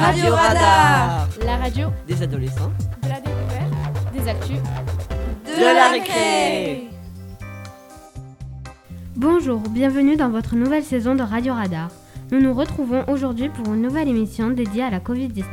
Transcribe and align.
Radio 0.00 0.34
Radar. 0.34 1.28
La 1.44 1.56
radio 1.56 1.88
Des 2.06 2.22
adolescents. 2.22 2.72
de 3.02 3.08
la 3.08 3.20
découverte, 3.20 4.12
des 4.14 4.28
actus, 4.28 4.56
De 5.46 5.64
la 5.74 5.88
récré. 5.90 6.88
Bonjour, 9.16 9.60
bienvenue 9.68 10.16
dans 10.16 10.30
votre 10.30 10.54
nouvelle 10.56 10.84
saison 10.84 11.14
de 11.14 11.22
Radio 11.22 11.54
Radar. 11.54 11.88
Nous 12.30 12.40
nous 12.40 12.54
retrouvons 12.54 13.04
aujourd'hui 13.08 13.48
pour 13.48 13.74
une 13.74 13.82
nouvelle 13.82 14.08
émission 14.08 14.50
dédiée 14.50 14.84
à 14.84 14.90
la 14.90 15.00
Covid-19. 15.00 15.44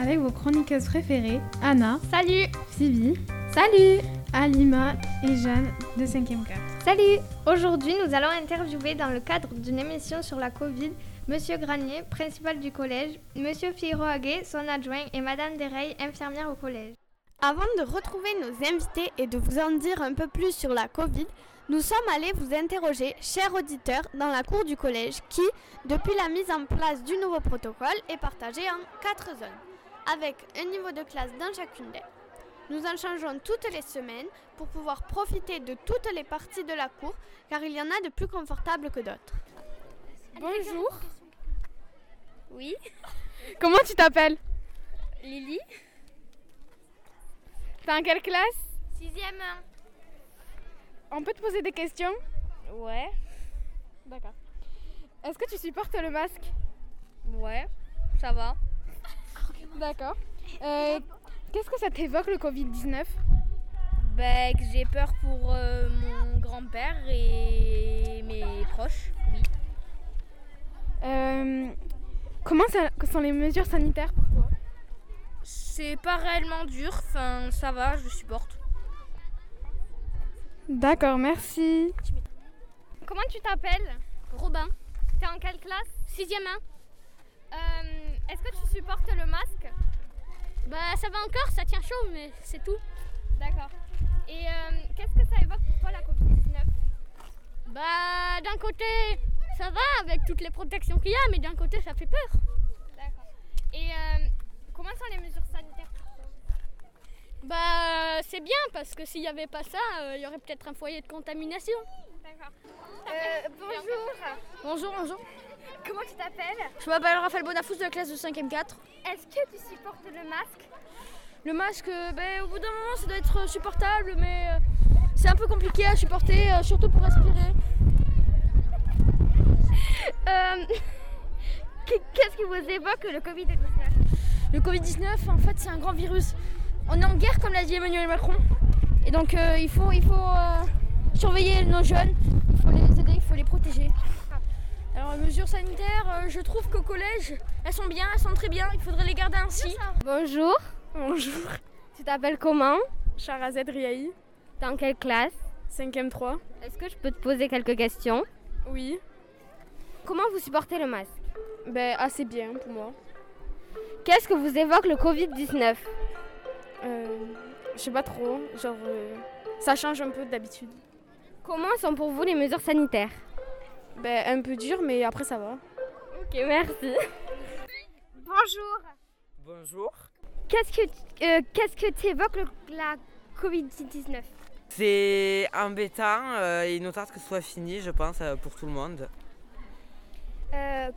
avec 0.00 0.18
vos 0.18 0.30
chroniqueuses 0.30 0.84
préférées, 0.84 1.40
Anna, 1.62 1.98
Salut. 2.10 2.46
Phoebe, 2.78 3.16
Salut. 3.52 4.00
Alima 4.32 4.92
et 5.24 5.34
Jeanne 5.36 5.68
de 5.98 6.04
5e 6.04 6.44
4. 6.46 6.58
Salut 6.84 7.18
Aujourd'hui, 7.46 7.94
nous 7.94 8.14
allons 8.14 8.28
interviewer 8.28 8.94
dans 8.94 9.10
le 9.10 9.20
cadre 9.20 9.48
d'une 9.52 9.78
émission 9.80 10.22
sur 10.22 10.38
la 10.38 10.50
Covid 10.50 10.92
Monsieur 11.26 11.58
Granier, 11.58 12.02
principal 12.08 12.60
du 12.60 12.70
collège, 12.70 13.18
Monsieur 13.34 13.72
Firoaguet, 13.72 14.44
son 14.44 14.66
adjoint 14.68 15.04
et 15.12 15.20
Madame 15.20 15.56
Dereil, 15.56 15.96
infirmière 15.98 16.50
au 16.50 16.54
collège. 16.54 16.94
Avant 17.42 17.66
de 17.78 17.82
retrouver 17.82 18.30
nos 18.40 18.66
invités 18.66 19.12
et 19.18 19.26
de 19.26 19.38
vous 19.38 19.58
en 19.58 19.72
dire 19.72 20.00
un 20.00 20.14
peu 20.14 20.28
plus 20.28 20.54
sur 20.54 20.72
la 20.72 20.88
Covid, 20.88 21.26
nous 21.68 21.80
sommes 21.80 21.98
allés 22.14 22.32
vous 22.34 22.54
interroger, 22.54 23.14
chers 23.20 23.52
auditeurs, 23.52 24.04
dans 24.14 24.28
la 24.28 24.42
cour 24.42 24.64
du 24.64 24.76
collège 24.76 25.18
qui, 25.28 25.46
depuis 25.84 26.14
la 26.16 26.28
mise 26.28 26.50
en 26.50 26.64
place 26.64 27.02
du 27.02 27.16
nouveau 27.18 27.40
protocole, 27.40 27.88
est 28.08 28.16
partagée 28.16 28.68
en 28.70 29.02
quatre 29.02 29.36
zones, 29.36 30.14
avec 30.14 30.36
un 30.58 30.70
niveau 30.70 30.92
de 30.92 31.02
classe 31.02 31.30
dans 31.38 31.52
chacune 31.54 31.90
d'elles. 31.92 32.17
Nous 32.70 32.84
en 32.84 32.96
changeons 32.96 33.38
toutes 33.42 33.70
les 33.72 33.82
semaines 33.82 34.26
pour 34.56 34.66
pouvoir 34.68 35.02
profiter 35.04 35.58
de 35.60 35.74
toutes 35.86 36.12
les 36.14 36.24
parties 36.24 36.64
de 36.64 36.72
la 36.74 36.88
cour, 36.88 37.14
car 37.48 37.62
il 37.62 37.72
y 37.72 37.80
en 37.80 37.86
a 37.86 38.00
de 38.04 38.10
plus 38.10 38.26
confortables 38.28 38.90
que 38.90 39.00
d'autres. 39.00 39.34
Bonjour 40.40 40.90
Oui, 42.50 42.74
Comment 43.60 43.78
tu 43.86 43.94
t'appelles? 43.94 44.36
Lily, 45.22 45.58
T'es 47.84 47.92
en 47.92 48.02
quelle 48.02 48.20
classe? 48.20 48.58
Sixième. 48.98 49.40
On 51.10 51.22
peut 51.22 51.32
te 51.32 51.40
poser 51.40 51.62
des 51.62 51.72
questions? 51.72 52.12
Ouais, 52.72 53.10
D'accord. 54.04 54.34
Est-ce 55.24 55.38
que 55.38 55.48
tu 55.50 55.56
supportes 55.58 55.94
le 55.94 56.10
masque? 56.10 56.52
Ouais, 57.26 57.66
ça 58.20 58.32
va. 58.32 58.54
D'accord. 59.76 60.16
Euh, 60.62 61.00
Qu'est-ce 61.52 61.70
que 61.70 61.78
ça 61.78 61.90
t'évoque 61.90 62.26
le 62.26 62.36
Covid-19 62.36 63.04
Ben, 64.16 64.54
que 64.56 64.64
j'ai 64.72 64.84
peur 64.84 65.12
pour 65.20 65.52
euh, 65.52 65.88
mon 65.88 66.38
grand-père 66.40 66.96
et 67.08 68.22
mes 68.24 68.44
proches, 68.70 69.10
oui. 69.32 69.42
Euh, 71.04 71.68
Comment 72.44 72.64
ça, 72.68 72.88
sont 73.10 73.20
les 73.20 73.32
mesures 73.32 73.66
sanitaires 73.66 74.12
pour 74.12 74.24
toi? 74.30 74.48
C'est 75.42 75.96
pas 76.00 76.16
réellement 76.16 76.64
dur, 76.64 76.90
enfin 76.92 77.50
ça 77.50 77.72
va, 77.72 77.96
je 77.96 78.08
supporte. 78.08 78.58
D'accord, 80.68 81.18
merci. 81.18 81.92
Comment 83.06 83.22
tu 83.30 83.38
t'appelles? 83.40 83.96
Robin, 84.32 84.66
T'es 85.20 85.26
en 85.26 85.38
quelle 85.38 85.58
classe? 85.58 85.88
Sixième 86.06 86.42
1. 87.52 87.56
Euh, 87.56 88.16
Est-ce 88.30 88.42
que 88.42 88.56
tu 88.56 88.72
supportes 88.76 88.87
Bah 90.78 90.94
ça 90.96 91.08
va 91.08 91.18
encore, 91.26 91.50
ça 91.50 91.64
tient 91.64 91.80
chaud, 91.80 92.06
mais 92.12 92.30
c'est 92.44 92.62
tout. 92.62 92.76
D'accord. 93.40 93.68
Et 94.28 94.46
euh, 94.46 94.70
qu'est-ce 94.96 95.12
que 95.12 95.26
ça 95.26 95.42
évoque 95.42 95.60
pour 95.66 95.80
toi 95.80 95.90
la 95.90 96.02
Covid-19? 96.02 96.64
Bah 97.66 98.40
d'un 98.44 98.56
côté 98.58 98.84
ça 99.56 99.70
va 99.70 99.80
avec 100.02 100.20
toutes 100.24 100.40
les 100.40 100.50
protections 100.50 101.00
qu'il 101.00 101.10
y 101.10 101.16
a, 101.16 101.30
mais 101.32 101.40
d'un 101.40 101.56
côté 101.56 101.82
ça 101.82 101.94
fait 101.94 102.06
peur. 102.06 102.28
D'accord. 102.96 103.26
Et 103.72 103.90
euh, 103.90 104.28
comment 104.72 104.90
sont 104.90 105.10
les 105.10 105.18
mesures 105.18 105.44
sanitaires 105.50 105.90
pour 105.98 106.06
toi? 106.14 106.24
Bah 107.42 108.22
c'est 108.22 108.40
bien 108.40 108.62
parce 108.72 108.94
que 108.94 109.04
s'il 109.04 109.22
n'y 109.22 109.28
avait 109.28 109.48
pas 109.48 109.64
ça, 109.64 109.78
euh, 110.02 110.14
il 110.16 110.22
y 110.22 110.26
aurait 110.28 110.38
peut-être 110.38 110.68
un 110.68 110.74
foyer 110.74 111.00
de 111.00 111.08
contamination. 111.08 111.78
D'accord. 112.22 112.52
Bonjour. 113.58 114.12
Bonjour, 114.62 114.94
bonjour. 114.96 115.20
Comment 115.88 116.02
tu 116.02 116.14
t'appelles? 116.14 116.66
Je 116.84 116.90
m'appelle 116.90 117.18
Raphaël 117.18 117.44
Bonafous 117.44 117.74
de 117.74 117.80
la 117.80 117.88
classe 117.90 118.10
de 118.10 118.16
5ème 118.16 118.48
4. 118.48 118.76
Est-ce 119.10 119.26
que 119.26 119.50
tu 119.50 119.58
supportes 119.58 120.04
le 120.04 120.28
masque? 120.28 120.68
Le 121.44 121.52
masque, 121.54 121.88
euh, 121.88 122.12
ben, 122.12 122.42
au 122.42 122.48
bout 122.48 122.58
d'un 122.58 122.68
moment, 122.68 122.96
ça 122.96 123.06
doit 123.06 123.16
être 123.16 123.48
supportable, 123.48 124.14
mais 124.18 124.48
euh, 124.48 124.58
c'est 125.14 125.28
un 125.28 125.34
peu 125.34 125.46
compliqué 125.46 125.86
à 125.86 125.96
supporter, 125.96 126.52
euh, 126.52 126.62
surtout 126.62 126.88
pour 126.90 127.02
respirer. 127.02 127.28
Euh, 130.28 130.64
Qu'est-ce 131.86 132.36
qui 132.36 132.42
vous 132.44 132.54
évoque 132.54 133.06
le 133.10 133.18
Covid-19 133.20 133.56
Le 134.52 134.60
Covid-19, 134.60 135.30
en 135.30 135.38
fait, 135.38 135.54
c'est 135.56 135.70
un 135.70 135.78
grand 135.78 135.92
virus. 135.92 136.34
On 136.90 137.00
est 137.00 137.04
en 137.04 137.14
guerre, 137.14 137.38
comme 137.40 137.52
l'a 137.54 137.64
dit 137.64 137.74
Emmanuel 137.74 138.06
Macron. 138.08 138.34
Et 139.06 139.10
donc, 139.10 139.32
euh, 139.32 139.56
il 139.58 139.70
faut, 139.70 139.90
il 139.90 140.02
faut 140.02 140.12
euh, 140.12 140.64
surveiller 141.14 141.64
nos 141.64 141.82
jeunes, 141.82 142.14
il 142.50 142.62
faut 142.62 142.70
les 142.70 143.00
aider, 143.00 143.12
il 143.14 143.22
faut 143.22 143.34
les 143.34 143.44
protéger. 143.44 143.90
Alors, 144.98 145.12
les 145.12 145.26
mesures 145.26 145.46
sanitaires, 145.46 146.06
euh, 146.08 146.28
je 146.28 146.40
trouve 146.40 146.68
qu'au 146.70 146.82
collège, 146.82 147.34
elles 147.64 147.72
sont 147.72 147.86
bien, 147.86 148.04
elles 148.12 148.20
sont 148.20 148.34
très 148.34 148.48
bien, 148.48 148.66
il 148.74 148.80
faudrait 148.80 149.04
les 149.04 149.14
garder 149.14 149.36
ainsi. 149.36 149.76
Bonjour. 150.04 150.56
Bonjour. 150.92 151.48
Tu 151.96 152.02
t'appelles 152.02 152.36
comment? 152.36 152.78
Charazed 153.16 153.68
Riahi, 153.68 154.10
Dans 154.60 154.76
quelle 154.76 154.96
classe? 154.96 155.34
5ème 155.72 156.08
3. 156.08 156.38
Est-ce 156.64 156.76
que 156.76 156.88
je 156.88 156.96
peux 156.96 157.12
te 157.12 157.20
poser 157.22 157.46
quelques 157.46 157.76
questions? 157.76 158.24
Oui. 158.72 158.98
Comment 160.04 160.24
vous 160.32 160.40
supportez 160.40 160.80
le 160.80 160.86
masque? 160.86 161.12
Ben 161.68 161.94
assez 162.00 162.24
bien 162.24 162.54
pour 162.54 162.72
moi. 162.72 162.92
Qu'est-ce 164.04 164.26
que 164.26 164.34
vous 164.34 164.58
évoque 164.58 164.86
le 164.86 164.96
Covid-19 164.96 165.76
Euh, 166.84 167.06
je 167.76 167.78
sais 167.80 167.92
pas 167.92 168.02
trop, 168.02 168.40
genre 168.60 168.74
euh, 168.84 169.14
ça 169.60 169.76
change 169.76 170.00
un 170.00 170.10
peu 170.10 170.24
d'habitude. 170.24 170.70
Comment 171.44 171.76
sont 171.80 171.94
pour 171.94 172.10
vous 172.10 172.22
les 172.24 172.34
mesures 172.34 172.60
sanitaires? 172.60 173.10
Ben 174.02 174.38
un 174.38 174.42
peu 174.42 174.56
dur, 174.56 174.80
mais 174.82 175.02
après 175.04 175.24
ça 175.24 175.38
va. 175.38 175.52
Ok, 176.20 176.34
merci. 176.46 176.94
Bonjour. 178.14 178.78
Bonjour. 179.44 179.92
Qu'est-ce 180.48 180.72
que 180.72 180.82
euh, 181.24 181.40
qu'est-ce 181.52 181.76
que 181.76 181.90
t'évoques 181.92 182.36
le- 182.36 182.76
la 182.76 182.94
Covid-19 183.40 184.22
C'est 184.68 185.48
embêtant, 185.54 186.32
euh, 186.36 186.66
il 186.68 186.82
nous 186.82 186.92
tarde 186.92 187.10
que 187.10 187.18
ce 187.18 187.26
soit 187.26 187.40
fini, 187.40 187.80
je 187.80 187.90
pense, 187.90 188.20
euh, 188.20 188.36
pour 188.36 188.54
tout 188.54 188.66
le 188.66 188.72
monde. 188.72 189.08
Euh, 190.54 190.90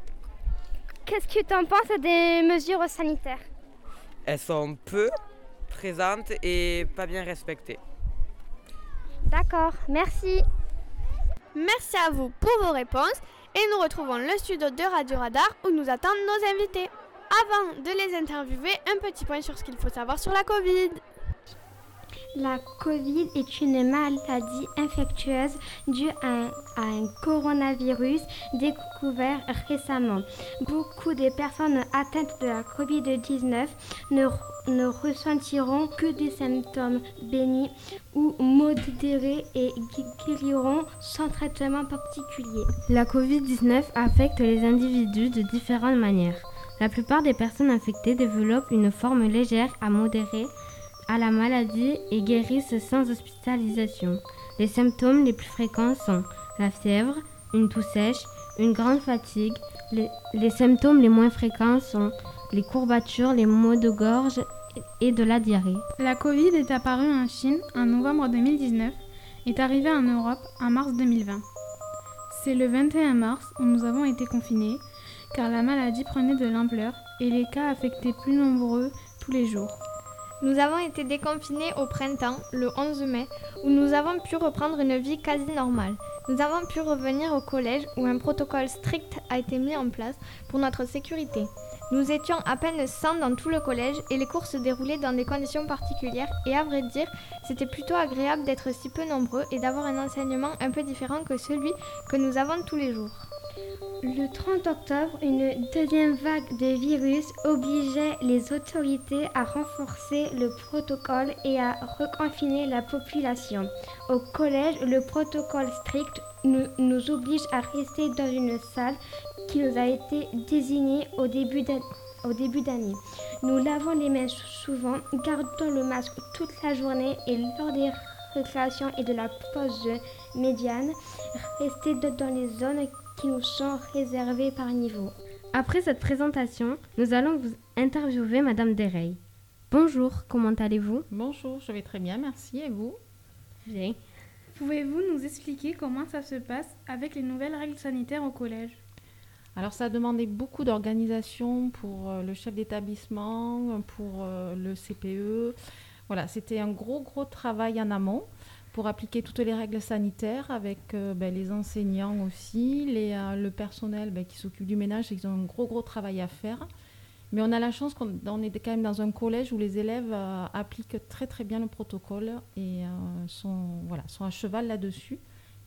Qu'est-ce 1.06 1.28
que 1.28 1.44
tu 1.44 1.54
en 1.54 1.66
penses 1.66 2.00
des 2.00 2.42
mesures 2.48 2.88
sanitaires? 2.88 3.40
Elles 4.26 4.40
sont 4.40 4.76
peu 4.76 5.10
présentes 5.70 6.32
et 6.44 6.86
pas 6.96 7.06
bien 7.08 7.24
respectées. 7.24 7.80
D'accord, 9.26 9.74
merci. 9.90 10.42
Merci 11.56 11.98
à 11.98 12.12
vous 12.12 12.32
pour 12.40 12.66
vos 12.66 12.72
réponses 12.72 13.22
et 13.56 13.60
nous 13.72 13.82
retrouvons 13.82 14.18
le 14.18 14.38
studio 14.38 14.70
de 14.70 14.84
Radio 14.84 15.18
Radar 15.18 15.50
où 15.66 15.70
nous 15.70 15.90
attendent 15.90 16.12
nos 16.26 16.48
invités. 16.50 16.90
Avant 17.30 17.82
de 17.82 17.90
les 17.90 18.16
interviewer, 18.16 18.72
un 18.88 18.98
petit 19.00 19.26
point 19.26 19.42
sur 19.42 19.58
ce 19.58 19.64
qu'il 19.64 19.76
faut 19.76 19.90
savoir 19.90 20.18
sur 20.18 20.32
la 20.32 20.44
Covid. 20.44 20.92
La 22.36 22.60
Covid 22.80 23.28
est 23.36 23.60
une 23.60 23.92
maladie 23.92 24.68
infectieuse 24.78 25.52
due 25.88 26.12
à 26.22 26.50
un, 26.78 27.08
coronavirus 27.24 28.22
découvert 28.54 29.42
récemment. 29.68 30.22
Beaucoup 30.62 31.14
de 31.14 31.30
personnes 31.36 31.84
atteintes 31.92 32.40
de 32.40 32.48
la 32.48 32.64
Covid-19 32.64 33.68
ne, 34.12 34.28
ne 34.68 34.86
ressentiront 34.86 35.88
que 35.88 36.12
des 36.12 36.30
symptômes 36.30 37.02
bénis 37.32 37.70
ou 38.14 38.36
modérés 38.40 39.46
et 39.56 39.72
guériront 40.26 40.86
sans 41.00 41.30
traitement 41.30 41.86
particulier. 41.86 42.64
La 42.90 43.06
Covid-19 43.06 43.84
affecte 43.96 44.40
les 44.40 44.64
individus 44.64 45.30
de 45.30 45.42
différentes 45.42 45.98
manières. 45.98 46.42
La 46.80 46.90
plupart 46.90 47.22
des 47.22 47.34
personnes 47.34 47.70
infectées 47.70 48.16
développent 48.16 48.72
une 48.72 48.92
forme 48.92 49.28
légère 49.28 49.74
à 49.82 49.90
modérée 49.90 50.48
à 51.08 51.18
la 51.18 51.30
maladie 51.30 51.98
et 52.10 52.22
guérissent 52.22 52.80
sans 52.80 53.10
hospitalisation. 53.10 54.20
Les 54.60 54.68
symptômes 54.68 55.26
les 55.26 55.34
plus 55.34 55.48
fréquents 55.48 55.94
sont 55.94 56.24
la 56.58 56.72
fièvre, 56.72 57.16
une 57.54 57.70
toux 57.70 57.82
sèche, 57.82 58.24
une 58.60 58.74
grande 58.74 59.02
fatigue. 59.02 59.54
Les 59.92 60.50
symptômes 60.50 61.02
les 61.02 61.10
moins 61.10 61.30
fréquents 61.30 61.80
sont 61.80 62.12
les 62.54 62.64
courbatures, 62.64 63.34
les 63.34 63.46
maux 63.46 63.76
de 63.76 63.90
gorge 63.90 64.42
et 65.00 65.12
de 65.12 65.24
la 65.24 65.40
diarrhée. 65.40 65.78
La 66.00 66.16
Covid 66.16 66.56
est 66.56 66.72
apparue 66.72 67.12
en 67.12 67.28
Chine 67.28 67.60
en 67.76 67.86
novembre 67.86 68.28
2019 68.28 68.94
et 69.46 69.50
est 69.50 69.60
arrivée 69.60 69.92
en 69.92 70.02
Europe 70.02 70.40
en 70.60 70.70
mars 70.70 70.94
2020. 70.94 71.40
C'est 72.44 72.56
le 72.56 72.68
21 72.68 73.14
mars 73.14 73.54
où 73.60 73.64
nous 73.64 73.86
avons 73.86 74.06
été 74.06 74.26
confinés 74.26 74.78
car 75.34 75.50
la 75.50 75.64
maladie 75.64 76.04
prenait 76.04 76.36
de 76.36 76.48
l'ampleur 76.48 76.94
et 77.20 77.30
les 77.30 77.46
cas 77.52 77.70
affectaient 77.70 78.16
plus 78.24 78.34
nombreux 78.34 78.92
tous 79.22 79.32
les 79.32 79.46
jours. 79.46 79.72
Nous 80.42 80.58
avons 80.58 80.80
été 80.80 81.04
déconfinés 81.04 81.72
au 81.78 81.86
printemps, 81.86 82.38
le 82.52 82.72
11 82.76 83.04
mai, 83.04 83.28
où 83.64 83.70
nous 83.70 83.94
avons 83.94 84.20
pu 84.20 84.36
reprendre 84.38 84.80
une 84.80 84.98
vie 84.98 85.22
quasi 85.22 85.46
normale. 85.46 85.94
Nous 86.30 86.42
avons 86.42 86.66
pu 86.66 86.82
revenir 86.82 87.32
au 87.34 87.42
collège 87.42 87.86
où 87.96 88.08
un 88.08 88.18
protocole 88.18 88.68
strict 88.68 89.20
a 89.30 89.38
été 89.38 89.60
mis 89.60 89.76
en 89.76 89.90
place 89.90 90.16
pour 90.50 90.58
notre 90.58 90.88
sécurité. 90.88 91.46
Nous 91.92 92.10
étions 92.10 92.38
à 92.46 92.56
peine 92.56 92.88
100 92.88 93.16
dans 93.16 93.36
tout 93.36 93.50
le 93.50 93.60
collège 93.60 93.98
et 94.10 94.18
les 94.18 94.26
cours 94.26 94.46
se 94.46 94.56
déroulaient 94.56 94.98
dans 94.98 95.12
des 95.12 95.26
conditions 95.26 95.68
particulières 95.68 96.32
et 96.46 96.56
à 96.56 96.64
vrai 96.64 96.84
dire, 96.84 97.12
c'était 97.46 97.66
plutôt 97.66 97.96
agréable 97.96 98.46
d'être 98.46 98.74
si 98.74 98.90
peu 98.90 99.04
nombreux 99.04 99.44
et 99.52 99.60
d'avoir 99.60 99.86
un 99.86 100.02
enseignement 100.02 100.52
un 100.62 100.72
peu 100.72 100.84
différent 100.84 101.26
que 101.26 101.36
celui 101.36 101.72
que 102.10 102.16
nous 102.16 102.38
avons 102.38 102.64
tous 102.66 102.78
les 102.78 102.94
jours. 102.94 103.12
Le 104.04 104.34
30 104.34 104.66
octobre, 104.68 105.20
une 105.22 105.68
deuxième 105.74 106.16
vague 106.16 106.58
de 106.58 106.80
virus 106.80 107.26
obligeait 107.44 108.18
les 108.22 108.52
autorités 108.54 109.28
à 109.36 109.44
renforcer 109.44 110.30
le 110.34 110.50
protocole 110.68 111.36
et 111.44 111.60
à 111.60 111.76
reconfiner 112.00 112.68
la 112.68 112.82
population. 112.82 113.68
Au 114.10 114.20
collège, 114.34 114.80
le 114.82 115.06
protocole 115.06 115.70
strict 115.82 116.22
nous, 116.44 116.66
nous 116.80 117.12
oblige 117.12 117.46
à 117.52 117.60
rester 117.60 118.10
dans 118.18 118.32
une 118.32 118.58
salle 118.74 118.96
qui 119.48 119.60
nous 119.60 119.78
a 119.78 119.88
été 119.88 120.28
désignée 120.50 121.08
au 121.18 121.28
début 121.28 121.64
d'année. 121.64 122.94
Nous 123.44 123.64
lavons 123.64 123.98
les 123.98 124.10
mains 124.10 124.28
souvent, 124.28 124.98
gardons 125.26 125.72
le 125.72 125.84
masque 125.84 126.18
toute 126.36 126.52
la 126.64 126.74
journée 126.74 127.18
et 127.28 127.38
lors 127.38 127.72
des 127.74 127.92
récréations 128.34 128.92
et 128.98 129.04
de 129.04 129.14
la 129.14 129.30
pause 129.54 129.90
médiane, 130.36 130.92
restez 131.60 131.96
dans 131.96 132.34
les 132.34 132.48
zones 132.48 132.88
qui 133.20 133.28
nous 133.28 133.42
sont 133.42 133.78
réservés 133.94 134.52
par 134.52 134.68
niveau. 134.68 135.10
Après 135.54 135.82
cette 135.82 136.00
présentation, 136.00 136.78
nous 136.98 137.14
allons 137.14 137.38
vous 137.38 137.54
interviewer 137.76 138.42
Madame 138.42 138.74
Derey. 138.74 139.16
Bonjour, 139.70 140.24
comment 140.28 140.54
allez-vous? 140.54 141.04
Bonjour, 141.12 141.60
je 141.60 141.72
vais 141.72 141.82
très 141.82 142.00
bien, 142.00 142.18
merci. 142.18 142.60
Et 142.60 142.70
vous? 142.70 142.96
Bien. 143.68 143.94
Pouvez-vous 144.56 145.02
nous 145.12 145.26
expliquer 145.26 145.74
comment 145.74 146.06
ça 146.06 146.22
se 146.22 146.36
passe 146.36 146.68
avec 146.88 147.16
les 147.16 147.22
nouvelles 147.22 147.56
règles 147.56 147.78
sanitaires 147.78 148.24
au 148.24 148.32
collège? 148.32 148.72
Alors 149.56 149.74
ça 149.74 149.86
a 149.86 149.90
demandé 149.90 150.26
beaucoup 150.26 150.64
d'organisation 150.64 151.72
pour 151.72 152.10
euh, 152.10 152.24
le 152.24 152.34
chef 152.34 152.54
d'établissement, 152.54 153.82
pour 153.82 154.20
euh, 154.24 154.56
le 154.56 154.76
CPE. 154.76 155.56
Voilà, 156.08 156.28
c'était 156.28 156.60
un 156.60 156.72
gros 156.72 157.02
gros 157.02 157.26
travail 157.26 157.82
en 157.82 157.92
amont 157.92 158.24
pour 158.72 158.88
appliquer 158.88 159.22
toutes 159.22 159.40
les 159.40 159.54
règles 159.54 159.82
sanitaires 159.82 160.50
avec 160.52 160.94
euh, 160.94 161.14
ben, 161.14 161.34
les 161.34 161.52
enseignants 161.52 162.26
aussi, 162.26 162.86
les, 162.86 163.14
le 163.38 163.50
personnel 163.50 164.12
ben, 164.12 164.26
qui 164.26 164.38
s'occupe 164.38 164.66
du 164.66 164.78
ménage, 164.78 165.12
ils 165.12 165.28
ont 165.28 165.34
un 165.34 165.44
gros 165.44 165.68
gros 165.68 165.82
travail 165.82 166.22
à 166.22 166.30
faire. 166.30 166.68
Mais 167.34 167.42
on 167.42 167.52
a 167.52 167.60
la 167.60 167.72
chance 167.72 167.94
qu'on 167.94 168.42
est 168.42 168.60
quand 168.60 168.72
même 168.72 168.84
dans 168.84 169.02
un 169.02 169.12
collège 169.12 169.54
où 169.54 169.58
les 169.58 169.78
élèves 169.78 170.14
appliquent 170.54 170.98
très 171.08 171.28
très 171.28 171.46
bien 171.46 171.60
le 171.60 171.68
protocole 171.68 172.42
et 172.58 172.82
sont 173.28 173.86
à 174.20 174.30
cheval 174.30 174.68
là-dessus. 174.68 175.18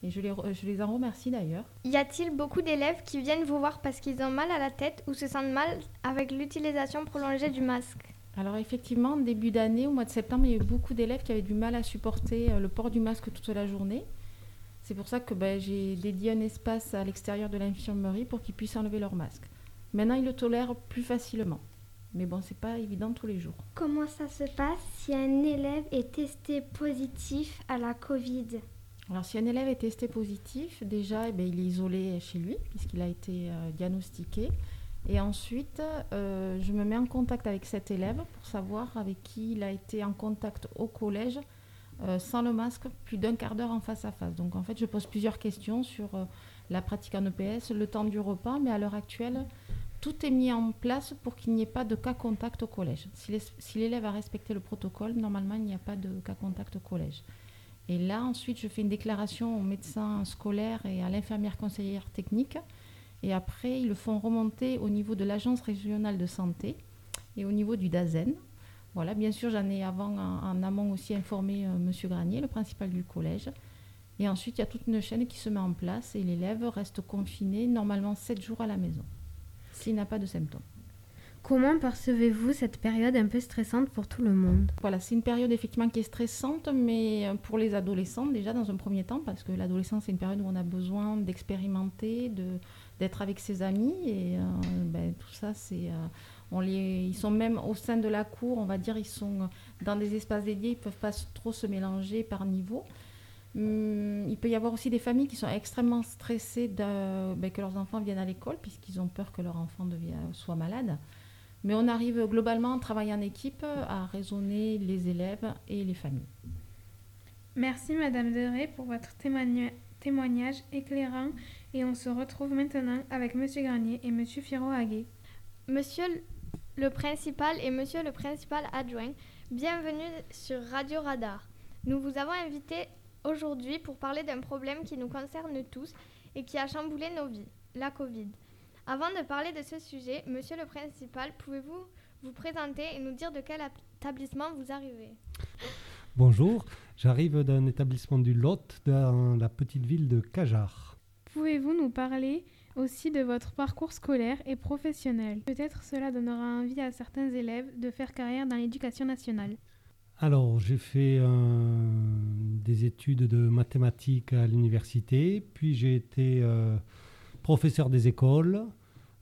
Et 0.05 0.11
je 0.11 0.21
les, 0.21 0.31
je 0.53 0.67
les 0.67 0.83
en 0.83 0.93
remercie 0.93 1.31
d'ailleurs. 1.31 1.65
Y 1.83 1.97
a-t-il 1.97 2.29
beaucoup 2.29 2.61
d'élèves 2.61 3.01
qui 3.05 3.21
viennent 3.21 3.43
vous 3.43 3.57
voir 3.57 3.81
parce 3.81 3.99
qu'ils 3.99 4.21
ont 4.21 4.29
mal 4.29 4.51
à 4.51 4.59
la 4.59 4.69
tête 4.69 5.03
ou 5.07 5.15
se 5.15 5.25
sentent 5.25 5.51
mal 5.51 5.79
avec 6.03 6.31
l'utilisation 6.31 7.05
prolongée 7.05 7.49
du 7.49 7.61
masque? 7.61 8.13
Alors 8.37 8.55
effectivement, 8.57 9.17
début 9.17 9.49
d'année, 9.49 9.87
au 9.87 9.91
mois 9.91 10.05
de 10.05 10.11
septembre, 10.11 10.45
il 10.45 10.51
y 10.51 10.53
a 10.53 10.57
eu 10.57 10.63
beaucoup 10.63 10.93
d'élèves 10.93 11.23
qui 11.23 11.31
avaient 11.31 11.41
du 11.41 11.55
mal 11.55 11.73
à 11.73 11.81
supporter 11.81 12.51
euh, 12.51 12.59
le 12.59 12.67
port 12.67 12.91
du 12.91 12.99
masque 12.99 13.33
toute 13.33 13.49
la 13.49 13.65
journée. 13.65 14.05
C'est 14.83 14.93
pour 14.93 15.07
ça 15.07 15.19
que 15.19 15.33
ben, 15.33 15.59
j'ai 15.59 15.95
dédié 15.95 16.33
un 16.33 16.41
espace 16.41 16.93
à 16.93 17.03
l'extérieur 17.03 17.49
de 17.49 17.57
l'infirmerie 17.57 18.25
pour 18.25 18.43
qu'ils 18.43 18.53
puissent 18.53 18.75
enlever 18.75 18.99
leur 18.99 19.15
masque. 19.15 19.49
Maintenant, 19.95 20.13
ils 20.13 20.25
le 20.25 20.33
tolèrent 20.33 20.75
plus 20.75 21.01
facilement. 21.01 21.59
Mais 22.13 22.27
bon, 22.27 22.41
c'est 22.43 22.57
pas 22.57 22.77
évident 22.77 23.11
tous 23.11 23.25
les 23.25 23.39
jours. 23.39 23.55
Comment 23.73 24.05
ça 24.05 24.27
se 24.27 24.43
passe 24.55 24.79
si 24.97 25.15
un 25.15 25.41
élève 25.41 25.85
est 25.91 26.11
testé 26.11 26.61
positif 26.61 27.59
à 27.67 27.79
la 27.79 27.95
Covid? 27.95 28.59
Alors, 29.09 29.23
si 29.23 29.37
un 29.37 29.45
élève 29.45 29.67
est 29.67 29.75
testé 29.75 30.07
positif, 30.07 30.81
déjà, 30.83 31.27
eh 31.27 31.31
ben, 31.31 31.47
il 31.47 31.59
est 31.59 31.63
isolé 31.63 32.19
chez 32.19 32.39
lui, 32.39 32.57
puisqu'il 32.71 33.01
a 33.01 33.07
été 33.07 33.49
euh, 33.49 33.71
diagnostiqué. 33.71 34.49
Et 35.07 35.19
ensuite, 35.19 35.81
euh, 36.13 36.59
je 36.61 36.73
me 36.73 36.83
mets 36.83 36.97
en 36.97 37.05
contact 37.05 37.45
avec 37.45 37.65
cet 37.65 37.91
élève 37.91 38.23
pour 38.33 38.45
savoir 38.47 38.97
avec 38.97 39.21
qui 39.21 39.51
il 39.51 39.61
a 39.61 39.69
été 39.69 40.03
en 40.03 40.13
contact 40.13 40.67
au 40.75 40.87
collège 40.87 41.39
euh, 42.01 42.17
sans 42.17 42.41
le 42.41 42.51
masque 42.51 42.87
plus 43.05 43.19
d'un 43.19 43.35
quart 43.35 43.53
d'heure 43.53 43.69
en 43.69 43.79
face 43.79 44.03
à 44.05 44.11
face. 44.11 44.33
Donc 44.33 44.55
en 44.55 44.63
fait, 44.63 44.79
je 44.79 44.87
pose 44.87 45.05
plusieurs 45.05 45.37
questions 45.37 45.83
sur 45.83 46.09
la 46.71 46.81
pratique 46.81 47.13
en 47.13 47.23
EPS, 47.27 47.69
le 47.69 47.85
temps 47.85 48.03
du 48.03 48.19
repas, 48.19 48.57
mais 48.57 48.71
à 48.71 48.79
l'heure 48.79 48.95
actuelle, 48.95 49.45
tout 50.01 50.25
est 50.25 50.31
mis 50.31 50.51
en 50.51 50.71
place 50.71 51.13
pour 51.21 51.35
qu'il 51.35 51.53
n'y 51.53 51.61
ait 51.61 51.67
pas 51.67 51.83
de 51.83 51.95
cas 51.95 52.15
contact 52.15 52.63
au 52.63 52.67
collège. 52.67 53.07
Si 53.13 53.77
l'élève 53.77 54.05
a 54.05 54.11
respecté 54.11 54.55
le 54.55 54.59
protocole, 54.59 55.13
normalement, 55.13 55.55
il 55.55 55.63
n'y 55.63 55.75
a 55.75 55.79
pas 55.79 55.95
de 55.95 56.09
cas 56.21 56.33
contact 56.33 56.77
au 56.77 56.79
collège. 56.79 57.21
Et 57.87 57.97
là, 57.97 58.23
ensuite, 58.23 58.59
je 58.59 58.67
fais 58.67 58.81
une 58.81 58.89
déclaration 58.89 59.59
au 59.59 59.61
médecin 59.61 60.25
scolaire 60.25 60.85
et 60.85 61.03
à 61.03 61.09
l'infirmière 61.09 61.57
conseillère 61.57 62.09
technique 62.11 62.57
et 63.25 63.33
après, 63.33 63.81
ils 63.81 63.87
le 63.87 63.95
font 63.95 64.19
remonter 64.19 64.77
au 64.77 64.87
niveau 64.87 65.15
de 65.15 65.23
l'Agence 65.23 65.61
régionale 65.61 66.19
de 66.19 66.27
santé 66.27 66.75
et 67.35 67.43
au 67.43 67.51
niveau 67.51 67.75
du 67.75 67.89
DAZEN. 67.89 68.35
Voilà, 68.93 69.15
bien 69.15 69.31
sûr, 69.31 69.49
j'en 69.49 69.67
ai 69.67 69.83
avant, 69.83 70.15
en, 70.15 70.61
amont 70.61 70.91
aussi 70.91 71.15
informé 71.15 71.61
M. 71.61 71.71
Euh, 71.71 71.77
Monsieur 71.79 72.07
Granier, 72.07 72.39
le 72.39 72.47
principal 72.47 72.91
du 72.91 73.03
collège. 73.03 73.49
Et 74.19 74.29
ensuite, 74.29 74.59
il 74.59 74.61
y 74.61 74.63
a 74.63 74.67
toute 74.67 74.85
une 74.85 75.01
chaîne 75.01 75.25
qui 75.25 75.39
se 75.39 75.49
met 75.49 75.59
en 75.59 75.73
place 75.73 76.15
et 76.15 76.21
l'élève 76.21 76.63
reste 76.69 77.01
confiné 77.01 77.65
normalement 77.65 78.13
7 78.13 78.39
jours 78.41 78.61
à 78.61 78.67
la 78.67 78.77
maison, 78.77 79.03
s'il 79.73 79.95
n'a 79.95 80.05
pas 80.05 80.19
de 80.19 80.27
symptômes. 80.27 80.61
Comment 81.47 81.77
percevez-vous 81.77 82.53
cette 82.53 82.77
période 82.77 83.15
un 83.15 83.27
peu 83.27 83.39
stressante 83.39 83.91
pour 83.91 84.07
tout 84.07 84.23
le 84.23 84.33
monde? 84.33 84.71
Voilà, 84.81 84.99
c'est 84.99 85.13
une 85.13 85.21
période 85.21 85.51
effectivement 85.51 85.89
qui 85.89 85.99
est 85.99 86.03
stressante, 86.03 86.69
mais 86.73 87.27
euh, 87.27 87.35
pour 87.35 87.59
les 87.59 87.75
adolescents 87.75 88.25
déjà 88.25 88.51
dans 88.51 88.71
un 88.71 88.75
premier 88.77 89.03
temps, 89.03 89.19
parce 89.23 89.43
que 89.43 89.51
l'adolescence 89.51 90.05
c'est 90.05 90.11
une 90.11 90.17
période 90.17 90.41
où 90.41 90.47
on 90.47 90.55
a 90.55 90.63
besoin 90.63 91.17
d'expérimenter, 91.17 92.31
d'être 92.99 93.21
avec 93.21 93.39
ses 93.39 93.61
amis, 93.61 93.93
et 94.07 94.39
euh, 94.39 94.41
ben, 94.85 95.13
tout 95.13 95.33
ça 95.33 95.53
c'est... 95.53 95.91
Euh, 95.91 96.07
on 96.51 96.61
les, 96.61 97.05
ils 97.05 97.13
sont 97.13 97.29
même 97.29 97.59
au 97.59 97.75
sein 97.75 97.97
de 97.97 98.07
la 98.07 98.23
cour, 98.23 98.57
on 98.57 98.65
va 98.65 98.79
dire, 98.79 98.97
ils 98.97 99.05
sont 99.05 99.47
dans 99.83 99.95
des 99.95 100.15
espaces 100.15 100.45
dédiés, 100.45 100.71
ils 100.71 100.77
ne 100.77 100.81
peuvent 100.81 100.97
pas 100.97 101.11
trop 101.35 101.51
se 101.51 101.67
mélanger 101.67 102.23
par 102.23 102.45
niveau. 102.45 102.83
Hum, 103.55 104.27
il 104.27 104.37
peut 104.37 104.49
y 104.49 104.55
avoir 104.55 104.73
aussi 104.73 104.89
des 104.89 104.97
familles 104.97 105.27
qui 105.27 105.35
sont 105.35 105.47
extrêmement 105.47 106.01
stressées 106.01 106.69
de, 106.69 107.35
ben, 107.35 107.51
que 107.51 107.61
leurs 107.61 107.77
enfants 107.77 107.99
viennent 107.99 108.17
à 108.17 108.25
l'école, 108.25 108.57
puisqu'ils 108.59 108.99
ont 108.99 109.07
peur 109.07 109.31
que 109.31 109.43
leur 109.43 109.57
enfant 109.57 109.87
soit 110.33 110.55
malade. 110.55 110.97
Mais 111.65 111.73
on 111.73 111.87
arrive 111.87 112.27
globalement, 112.27 112.73
en 112.73 112.79
travaillant 112.79 113.17
en 113.17 113.21
équipe, 113.21 113.63
à 113.63 114.05
raisonner 114.05 114.77
les 114.77 115.09
élèves 115.09 115.51
et 115.67 115.83
les 115.83 115.95
familles. 115.95 116.29
Merci 117.55 117.95
Madame 117.95 118.31
Deré 118.31 118.67
pour 118.67 118.85
votre 118.85 119.15
témoignage 119.17 120.57
éclairant 120.71 121.29
et 121.73 121.83
on 121.83 121.95
se 121.95 122.07
retrouve 122.07 122.53
maintenant 122.53 123.01
avec 123.09 123.33
Monsieur 123.33 123.63
Garnier 123.63 123.99
et 124.03 124.11
Monsieur 124.11 124.43
Firo-Haguet. 124.43 125.07
Monsieur 125.67 126.03
le 126.75 126.89
principal 126.91 127.55
et 127.63 127.71
Monsieur 127.71 128.03
le 128.03 128.11
principal 128.11 128.65
adjoint, 128.71 129.13
bienvenue 129.49 130.03
sur 130.29 130.61
Radio 130.65 131.01
Radar. 131.01 131.49
Nous 131.87 131.99
vous 131.99 132.15
avons 132.19 132.33
invité 132.45 132.89
aujourd'hui 133.23 133.79
pour 133.79 133.97
parler 133.97 134.21
d'un 134.21 134.39
problème 134.39 134.83
qui 134.83 134.97
nous 134.97 135.09
concerne 135.09 135.63
tous 135.71 135.93
et 136.35 136.43
qui 136.43 136.59
a 136.59 136.67
chamboulé 136.67 137.07
nos 137.15 137.25
vies, 137.25 137.47
la 137.73 137.89
Covid. 137.89 138.27
Avant 138.87 139.09
de 139.19 139.25
parler 139.25 139.51
de 139.51 139.63
ce 139.63 139.79
sujet, 139.79 140.23
monsieur 140.27 140.55
le 140.57 140.65
principal, 140.67 141.31
pouvez-vous 141.39 141.87
vous 142.21 142.31
présenter 142.31 142.83
et 142.95 142.99
nous 142.99 143.13
dire 143.13 143.31
de 143.31 143.39
quel 143.41 143.59
établissement 143.97 144.53
vous 144.55 144.71
arrivez? 144.71 145.09
Bonjour, 146.15 146.65
j'arrive 146.95 147.39
d'un 147.39 147.65
établissement 147.65 148.19
du 148.19 148.35
Lot 148.35 148.81
dans 148.85 149.37
la 149.37 149.49
petite 149.49 149.87
ville 149.87 150.07
de 150.07 150.19
Cajar. 150.19 150.99
Pouvez-vous 151.33 151.73
nous 151.73 151.89
parler 151.89 152.45
aussi 152.75 153.09
de 153.09 153.21
votre 153.21 153.53
parcours 153.53 153.91
scolaire 153.91 154.37
et 154.45 154.55
professionnel? 154.55 155.39
Peut-être 155.47 155.81
cela 155.81 156.11
donnera 156.11 156.59
envie 156.59 156.79
à 156.79 156.91
certains 156.91 157.31
élèves 157.33 157.79
de 157.79 157.89
faire 157.89 158.13
carrière 158.13 158.45
dans 158.45 158.55
l'éducation 158.55 159.07
nationale. 159.07 159.57
Alors, 160.19 160.59
j'ai 160.59 160.77
fait 160.77 161.17
euh, 161.19 161.27
des 162.63 162.85
études 162.85 163.27
de 163.27 163.49
mathématiques 163.49 164.31
à 164.31 164.45
l'université, 164.45 165.43
puis 165.55 165.73
j'ai 165.73 165.95
été 165.95 166.41
euh, 166.43 166.77
professeur 167.45 167.91
des 167.91 168.07
écoles, 168.07 168.65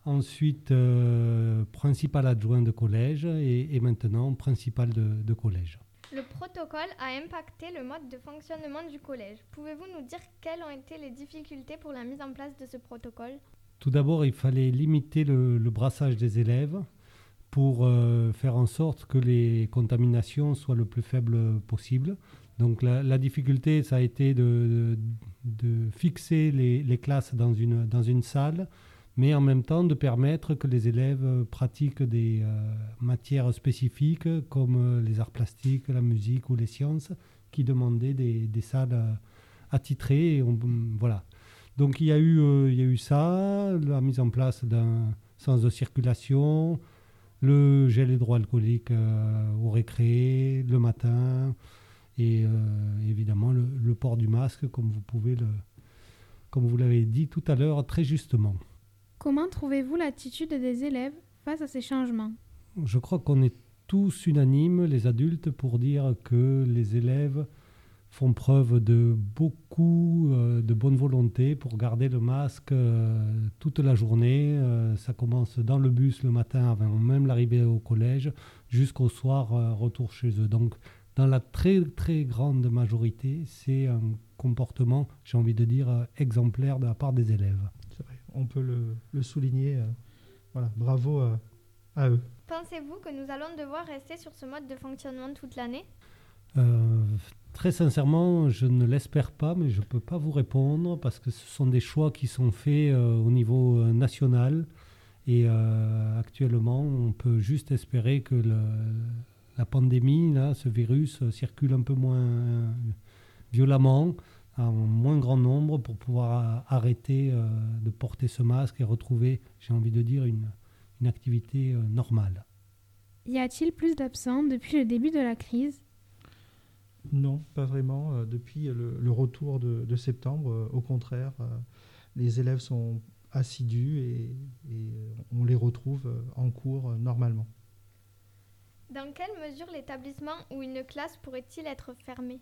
ensuite 0.06 0.72
euh, 0.72 1.65
principal 1.74 2.25
adjoint 2.25 2.62
de 2.62 2.72
collège 2.72 3.25
et, 3.25 3.77
maintenant 3.82 4.34
principal 4.34 4.88
de, 4.94 5.34
collège. 5.34 5.77
Le 6.13 6.22
protocole 6.22 6.92
a 7.00 7.18
impacté 7.22 7.65
le 7.77 7.84
mode 7.84 8.08
de 8.10 8.18
fonctionnement 8.18 8.89
du 8.89 9.00
collège. 9.00 9.39
Pouvez-vous 9.51 9.88
nous 9.94 10.08
dire 10.08 10.20
quelles 10.39 10.62
ont 10.63 10.70
été 10.70 10.98
les 10.98 11.10
difficultés 11.12 11.75
pour 11.75 11.92
la 11.92 12.06
mise 12.06 12.22
en 12.22 12.32
place 12.32 12.58
de 12.62 12.65
ce 12.65 12.77
protocole? 12.77 13.34
Tout 13.80 13.89
d'abord, 13.89 14.24
il 14.24 14.32
fallait 14.32 14.72
limiter 14.72 15.25
le, 15.25 15.60
brassage 15.70 16.15
des 16.15 16.39
élèves 16.39 16.82
pour 17.51 17.86
euh, 17.86 18.32
faire 18.32 18.56
en 18.56 18.68
sorte 18.68 19.03
que 19.03 19.18
les 19.18 19.68
contaminations 19.70 20.56
soient 20.56 20.77
le 20.77 20.86
plus 20.86 21.01
faibles 21.03 21.60
possible. 21.68 22.15
Donc 22.60 22.83
la, 22.83 23.17
difficulté, 23.17 23.81
ça 23.83 23.98
a 23.98 24.00
été 24.00 24.33
de, 24.33 24.98
de, 25.43 25.89
fixer 25.91 26.51
les, 26.51 26.83
les, 26.83 26.98
classes 26.98 27.33
dans 27.33 27.53
une, 27.53 27.86
dans 27.88 28.03
une 28.03 28.22
salle, 28.22 28.67
mais 29.17 29.33
en 29.33 29.41
même 29.41 29.63
temps 29.63 29.83
de 29.83 29.93
permettre 29.93 30.55
que 30.55 30.67
les 30.67 30.88
élèves 30.88 31.45
pratiquent 31.51 32.03
des 32.03 32.41
euh, 32.43 32.74
matières 33.00 33.53
spécifiques 33.53 34.27
comme 34.50 34.75
euh, 34.75 35.01
les 35.01 35.19
arts 35.19 35.31
plastiques, 35.31 35.88
la 35.88 36.01
musique 36.01 36.50
ou 36.50 36.55
les 36.55 36.65
sciences, 36.65 37.12
qui 37.51 37.63
demandaient 37.63 38.13
des, 38.13 38.48
des 38.48 38.62
salles 38.62 38.93
euh, 38.93 39.13
attitrées. 39.72 40.43
Voilà. 41.00 41.24
Donc 41.77 42.01
il 42.01 42.07
y, 42.07 42.12
a 42.12 42.19
eu, 42.19 42.39
il 42.69 42.75
y 42.75 42.81
a 42.81 42.86
eu 42.86 42.98
ça, 42.98 43.72
la 43.83 44.00
mise 44.00 44.19
en 44.19 44.29
place 44.29 44.63
d'un 44.63 45.12
sens 45.38 45.62
de 45.62 45.72
circulation, 45.72 46.79
le 47.41 47.89
gel 47.89 48.12
hydroalcoolique 48.12 48.91
au 49.60 49.72
récré, 49.72 50.63
le 50.69 50.77
matin, 50.77 51.55
et 52.17 52.46
euh, 52.46 52.50
évidemment 53.08 53.51
le, 53.51 53.65
le, 53.82 53.96
port 53.96 54.17
du 54.17 54.27
masque, 54.27 54.67
comme 54.67 54.91
vous 54.91 55.01
pouvez 55.01 55.36
le, 55.36 55.48
comme 56.50 56.67
vous 56.67 56.77
l'avez 56.77 57.05
dit 57.05 57.27
tout 57.27 57.43
à 57.48 57.55
l'heure 57.55 57.86
très 57.86 58.03
justement. 58.03 58.55
Comment 59.17 59.48
trouvez-vous 59.48 59.96
l'attitude 59.96 60.50
des 60.50 60.84
élèves 60.84 61.13
face 61.46 61.62
à 61.62 61.67
ces 61.67 61.82
changements? 61.82 62.34
Je 62.84 63.00
crois 63.00 63.20
qu'on 63.20 63.41
est 63.41 63.55
tous 63.88 64.27
unanimes, 64.27 64.86
les 64.86 65.08
adultes, 65.08 65.51
pour 65.51 65.79
dire 65.79 66.15
que 66.24 66.65
les 66.67 66.96
élèves 66.98 67.46
font 68.13 68.32
preuve 68.32 68.79
de 68.79 69.15
beaucoup 69.17 70.29
euh, 70.32 70.62
de 70.62 70.75
bonne 70.75 70.96
volonté 70.96 71.55
pour 71.55 71.77
garder 71.77 72.10
le 72.10 72.20
masque 72.20 72.72
euh, 72.72 73.20
toute 73.58 73.79
la 73.79 73.96
journée. 73.96 74.55
Euh, 74.55 74.96
ça 74.98 75.13
commence 75.13 75.58
dans 75.58 75.79
le 75.79 75.89
bus 75.89 76.22
le 76.22 76.29
matin 76.29 76.70
avant 76.70 76.89
même 76.89 77.25
l'arrivée 77.25 77.63
au 77.63 77.79
collège 77.79 78.32
jusqu'au 78.70 79.10
soir 79.10 79.77
retour 79.79 80.13
chez 80.13 80.39
eux. 80.39 80.48
Donc 80.48 80.75
dans 81.15 81.27
la 81.27 81.39
très 81.39 81.82
très 81.82 82.25
grande 82.25 82.70
majorité, 82.70 83.43
c'est 83.46 83.88
un 83.88 84.01
comportement, 84.38 85.08
j'ai 85.24 85.38
envie 85.38 85.53
de 85.53 85.65
dire, 85.65 86.08
exemplaire 86.17 86.79
de 86.79 86.86
la 86.86 86.96
part 86.96 87.13
des 87.13 87.32
élèves. 87.32 87.70
C'est 87.89 88.03
vrai, 88.03 88.20
on 88.34 88.46
peut 88.46 88.62
le, 88.62 88.96
le 89.12 89.22
souligner. 89.22 89.79
voilà, 90.53 90.72
bravo 90.75 91.22
à 91.96 92.10
eux. 92.10 92.22
Pensez-vous 92.48 92.96
que 92.96 93.10
nous 93.10 93.32
allons 93.32 93.55
devoir 93.58 93.86
rester 93.86 94.17
sur 94.17 94.34
ce 94.36 94.46
mode 94.46 94.67
de 94.67 94.75
fonctionnement 94.75 95.34
toute 95.34 95.55
l'année? 95.55 95.86
Très 97.53 97.72
sincèrement, 97.72 98.50
je 98.50 98.65
ne 98.65 98.84
l'espère 98.84 99.32
pas, 99.32 99.53
mais 99.53 99.70
je 99.70 99.79
ne 99.79 99.86
peux 99.86 100.00
pas 100.00 100.17
vous 100.17 100.32
répondre 100.32 101.00
parce 101.00 101.20
que 101.20 101.29
ce 101.29 101.48
sont 101.48 101.67
des 101.67 101.79
choix 101.79 102.12
qui 102.12 102.25
sont 102.25 102.51
faits 102.51 102.93
euh, 102.93 103.15
au 103.15 103.29
niveau 103.29 103.77
euh, 103.77 103.93
national. 103.93 104.65
Et 105.27 105.46
euh, 105.48 106.20
actuellement, 106.20 106.82
on 106.82 107.12
peut 107.12 107.39
juste 107.39 107.72
espérer 107.72 108.22
que 108.22 108.34
le, 108.34 108.60
la 109.57 109.65
pandémie, 109.65 110.33
là, 110.33 110.53
ce 110.53 110.69
virus, 110.69 111.27
circule 111.29 111.74
un 111.74 111.81
peu 111.81 111.93
moins 111.93 112.74
violemment, 113.51 114.15
en 114.57 114.72
moins 114.72 115.19
grand 115.19 115.38
nombre, 115.38 115.77
pour 115.77 115.98
pouvoir 115.98 116.65
arrêter 116.67 117.31
de 117.81 117.89
porter 117.89 118.27
ce 118.27 118.43
masque 118.43 118.81
et 118.81 118.83
retrouver, 118.83 119.41
j'ai 119.60 119.74
envie 119.74 119.91
de 119.91 120.01
dire, 120.01 120.25
une, 120.25 120.51
une 121.01 121.07
activité 121.07 121.74
normale. 121.89 122.45
Y 123.25 123.38
a-t-il 123.38 123.72
plus 123.72 123.95
d'absents 123.95 124.43
depuis 124.43 124.77
le 124.77 124.86
début 124.86 125.12
de 125.12 125.19
la 125.19 125.36
crise? 125.36 125.81
Non, 127.12 127.43
pas 127.53 127.65
vraiment. 127.65 128.13
Euh, 128.13 128.25
depuis 128.25 128.65
le, 128.65 129.12
retour 129.12 129.60
de, 129.60 129.95
septembre, 129.95 130.51
euh, 130.51 130.69
au 130.72 130.81
contraire, 130.81 131.33
euh, 131.39 131.45
les 132.15 132.39
élèves 132.39 132.60
sont 132.60 133.01
assidus 133.31 134.00
et, 134.00 134.36
on 135.31 135.43
les 135.43 135.55
retrouve 135.55 136.13
en 136.36 136.51
cours 136.51 136.95
normalement. 136.98 137.48
Dans 138.94 139.12
quelle 139.12 139.50
mesure 139.50 139.66
l'établissement 139.74 140.36
ou 140.52 140.62
une 140.62 140.84
classe 140.84 141.18
pourrait-il 141.18 141.66
être 141.66 141.94
fermé? 142.06 142.40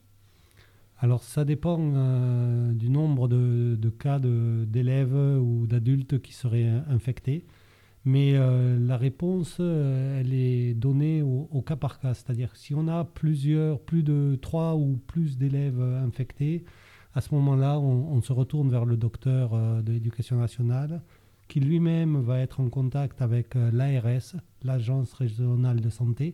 Alors 1.00 1.24
ça 1.24 1.46
dépend 1.46 1.78
du 1.78 2.90
nombre 2.90 3.28
de, 3.28 3.90
cas 3.90 4.20
d'élèves 4.20 5.16
ou 5.16 5.66
d'adultes 5.66 6.22
qui 6.22 6.34
seraient 6.34 6.70
infectés. 6.90 7.46
Mais 8.04 8.34
euh, 8.36 8.80
la 8.80 8.98
réponse, 8.98 9.58
euh, 9.60 10.20
elle 10.20 10.34
est 10.34 10.74
donnée 10.74 11.22
au, 11.22 11.62
cas 11.62 11.76
par 11.76 12.00
cas. 12.00 12.14
C'est-à-dire 12.14 12.56
si 12.56 12.74
on 12.74 12.88
a 12.88 13.06
plusieurs, 13.06 13.80
plus 13.80 14.04
de 14.04 14.38
trois 14.42 14.76
ou 14.76 15.00
plus 15.08 15.38
d'élèves 15.38 15.82
infectés, 15.82 16.66
à 17.14 17.22
ce 17.22 17.34
moment-là, 17.36 17.80
on, 17.80 18.22
se 18.22 18.34
retourne 18.34 18.70
vers 18.70 18.86
le 18.86 18.98
docteur 18.98 19.54
euh, 19.54 19.82
de 19.82 19.92
l'éducation 19.92 20.38
nationale, 20.38 21.02
qui 21.52 21.60
lui-même 21.60 22.22
va 22.22 22.40
être 22.40 22.62
en 22.62 22.70
contact 22.70 23.22
avec 23.22 23.56
l'ARS, 23.56 24.38
l'Agence 24.64 25.12
régionale 25.12 25.82
de 25.82 25.90
santé. 25.90 26.34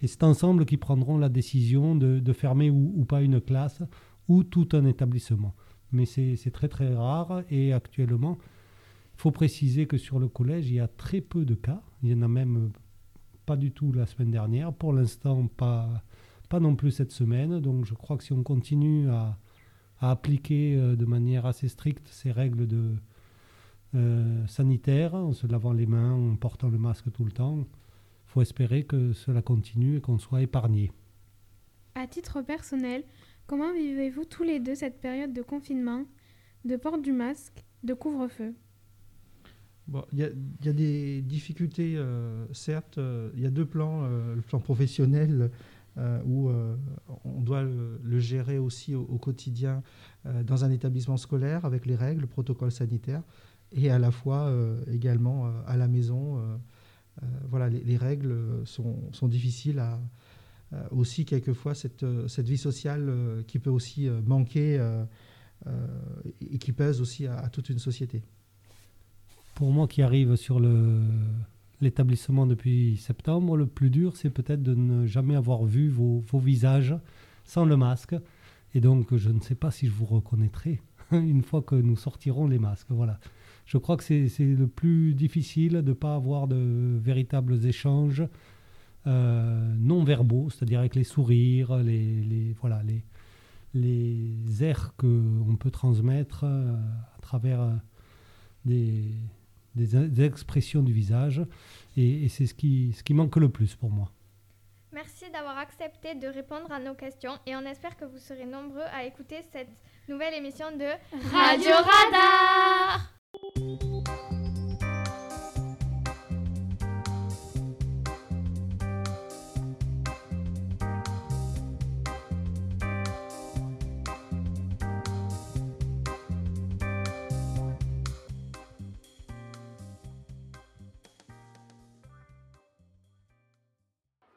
Et 0.00 0.06
c'est 0.06 0.22
ensemble 0.22 0.66
qui 0.66 0.76
prendront 0.76 1.18
la 1.18 1.28
décision 1.28 1.96
de, 1.96 2.32
fermer 2.32 2.70
ou, 2.70 3.04
pas 3.04 3.22
une 3.22 3.40
classe 3.40 3.82
ou 4.28 4.44
tout 4.44 4.68
un 4.70 4.84
établissement. 4.84 5.56
Mais 5.90 6.04
c'est 6.06 6.52
très 6.52 6.68
très 6.68 6.94
rare 6.94 7.42
et 7.50 7.72
actuellement, 7.72 8.38
il 9.16 9.20
faut 9.20 9.32
préciser 9.32 9.88
que 9.88 9.98
sur 9.98 10.20
le 10.20 10.28
collège, 10.28 10.70
il 10.70 10.74
y 10.74 10.80
a 10.80 10.86
très 10.86 11.20
peu 11.20 11.44
de 11.44 11.56
cas. 11.56 11.82
Il 12.04 12.10
y 12.10 12.14
en 12.14 12.22
a 12.22 12.28
même 12.28 12.70
pas 13.46 13.56
du 13.56 13.72
tout 13.72 13.90
la 13.90 14.06
semaine 14.06 14.30
dernière. 14.30 14.72
Pour 14.72 14.92
l'instant, 14.92 15.48
pas, 15.48 16.04
pas 16.48 16.60
non 16.60 16.76
plus 16.76 16.92
cette 16.92 17.10
semaine. 17.10 17.58
Donc 17.58 17.84
je 17.84 17.94
crois 17.94 18.16
que 18.16 18.22
si 18.22 18.32
on 18.32 18.44
continue 18.44 19.10
à, 19.10 19.36
appliquer 19.98 20.76
euh, 20.76 20.94
de 20.94 21.04
manière 21.04 21.46
assez 21.46 21.66
stricte 21.66 22.06
ces 22.08 22.30
règles 22.30 22.68
de, 22.68 22.94
euh, 23.94 24.46
sanitaires, 24.46 25.14
en 25.14 25.32
se 25.32 25.46
lavant 25.46 25.72
les 25.72 25.86
mains, 25.86 26.12
en 26.12 26.36
portant 26.36 26.68
le 26.68 26.78
masque 26.78 27.10
tout 27.12 27.24
le 27.24 27.32
temps, 27.32 27.58
il 27.58 27.66
faut 28.26 28.42
espérer 28.42 28.84
que 28.84 29.12
cela 29.12 29.42
continue 29.42 29.98
et 29.98 30.00
qu'on 30.00 30.18
soit 30.18 30.42
épargné. 30.42 30.90
À 31.94 32.06
titre 32.06 32.40
personnel, 32.42 33.04
comment 33.46 33.72
vivez-vous 33.72 34.24
tous 34.24 34.42
les 34.42 34.60
deux 34.60 34.74
cette 34.74 35.00
période 35.00 35.32
de 35.32 35.42
confinement, 35.42 36.04
de 36.64 36.76
port 36.76 36.98
du 36.98 37.12
masque, 37.12 37.64
de 37.82 37.94
couvre-feu? 37.94 38.54
Il 40.12 40.18
y, 40.18 40.68
a 40.68 40.72
des 40.72 41.22
difficultés, 41.22 41.96
euh, 41.96 42.46
certes. 42.52 42.98
Euh, 42.98 43.30
il 43.34 43.42
y 43.42 43.46
a 43.46 43.50
deux 43.50 43.66
plans. 43.66 44.04
Euh, 44.04 44.34
le 44.34 44.42
plan 44.42 44.60
professionnel, 44.60 45.50
où 46.24 46.50
on 47.26 47.40
doit 47.42 47.62
le, 47.62 48.18
gérer 48.18 48.56
aussi 48.56 48.94
au, 48.94 49.18
quotidien 49.18 49.82
dans 50.24 50.64
un 50.64 50.70
établissement 50.70 51.18
scolaire 51.18 51.66
avec 51.66 51.84
les 51.84 51.96
règles, 51.96 52.22
le 52.22 52.26
protocole 52.26 52.72
sanitaire, 52.72 53.22
et 53.74 53.90
à 53.90 53.98
la 53.98 54.10
fois 54.10 54.54
également 54.90 55.50
à 55.66 55.76
la 55.76 55.88
maison. 55.88 56.40
voilà, 57.48 57.68
les, 57.68 57.96
règles 57.96 58.36
sont, 58.64 59.28
difficiles 59.28 59.78
à, 59.78 60.00
aussi 60.90 61.24
quelquefois 61.24 61.74
cette, 61.74 62.04
cette 62.28 62.48
vie 62.48 62.58
sociale 62.58 63.44
qui 63.46 63.58
peut 63.58 63.70
aussi 63.70 64.08
manquer 64.26 64.80
et 66.40 66.58
qui 66.58 66.72
pèse 66.72 67.00
aussi 67.00 67.26
à 67.26 67.48
toute 67.48 67.68
une 67.70 67.78
société 67.78 68.22
pour 69.54 69.70
moi 69.70 69.86
qui 69.86 70.02
arrive 70.02 70.36
sur 70.36 70.60
l'établissement 71.80 72.46
depuis 72.46 72.96
septembre, 72.96 73.56
le 73.56 73.66
plus 73.66 73.90
dur, 73.90 74.16
c'est 74.16 74.30
peut-être 74.30 74.62
de 74.62 74.74
ne 74.74 75.06
jamais 75.06 75.36
avoir 75.36 75.64
vu 75.64 75.88
vos, 75.88 76.22
visages 76.34 76.94
sans 77.44 77.64
le 77.64 77.76
masque. 77.76 78.14
Et 78.74 78.80
donc, 78.80 79.14
je 79.14 79.30
ne 79.30 79.40
sais 79.40 79.54
pas 79.54 79.70
si 79.70 79.86
je 79.86 79.92
vous 79.92 80.06
reconnaîtrai 80.06 80.80
une 81.12 81.42
fois 81.42 81.62
que 81.62 81.74
nous 81.74 81.96
sortirons 81.96 82.46
les 82.46 82.58
masques. 82.58 82.88
Voilà. 82.90 83.18
Je 83.64 83.78
crois 83.78 83.96
que 83.96 84.04
c'est 84.04 84.28
le 84.38 84.66
plus 84.66 85.14
difficile 85.14 85.72
de 85.72 85.80
ne 85.82 85.92
pas 85.92 86.14
avoir 86.14 86.48
de 86.48 86.98
véritables 87.00 87.64
échanges 87.66 88.24
euh, 89.06 89.74
non 89.78 90.04
verbaux, 90.04 90.48
c'est-à-dire 90.50 90.78
avec 90.78 90.94
les 90.94 91.04
sourires, 91.04 91.76
les, 91.78 92.54
voilà, 92.60 92.82
les, 92.84 93.04
les 93.74 94.64
airs 94.64 94.94
qu'on 94.96 95.56
peut 95.58 95.72
transmettre 95.72 96.44
euh, 96.44 96.72
à 97.16 97.20
travers 97.20 97.62
euh, 97.62 97.72
des, 98.64 99.10
des, 99.74 100.22
expressions 100.22 100.82
du 100.82 100.92
visage. 100.92 101.42
Et, 101.96 102.28
c'est 102.28 102.46
ce 102.46 102.54
qui, 102.54 102.92
ce 102.96 103.02
qui 103.02 103.12
manque 103.12 103.36
le 103.36 103.48
plus 103.48 103.74
pour 103.74 103.90
moi. 103.90 104.12
Merci 104.92 105.24
d'avoir 105.32 105.58
accepté 105.58 106.14
de 106.14 106.28
répondre 106.28 106.70
à 106.70 106.78
nos 106.78 106.94
questions 106.94 107.38
et 107.46 107.56
on 107.56 107.62
espère 107.62 107.96
que 107.96 108.04
vous 108.04 108.18
serez 108.18 108.44
nombreux 108.44 108.84
à 108.94 109.04
écouter 109.04 109.40
cette 109.50 109.70
nouvelle 110.08 110.34
émission 110.34 110.66
de 110.76 110.86
Radio 111.32 111.72
Radar. 111.72 113.11
Música 113.80 114.41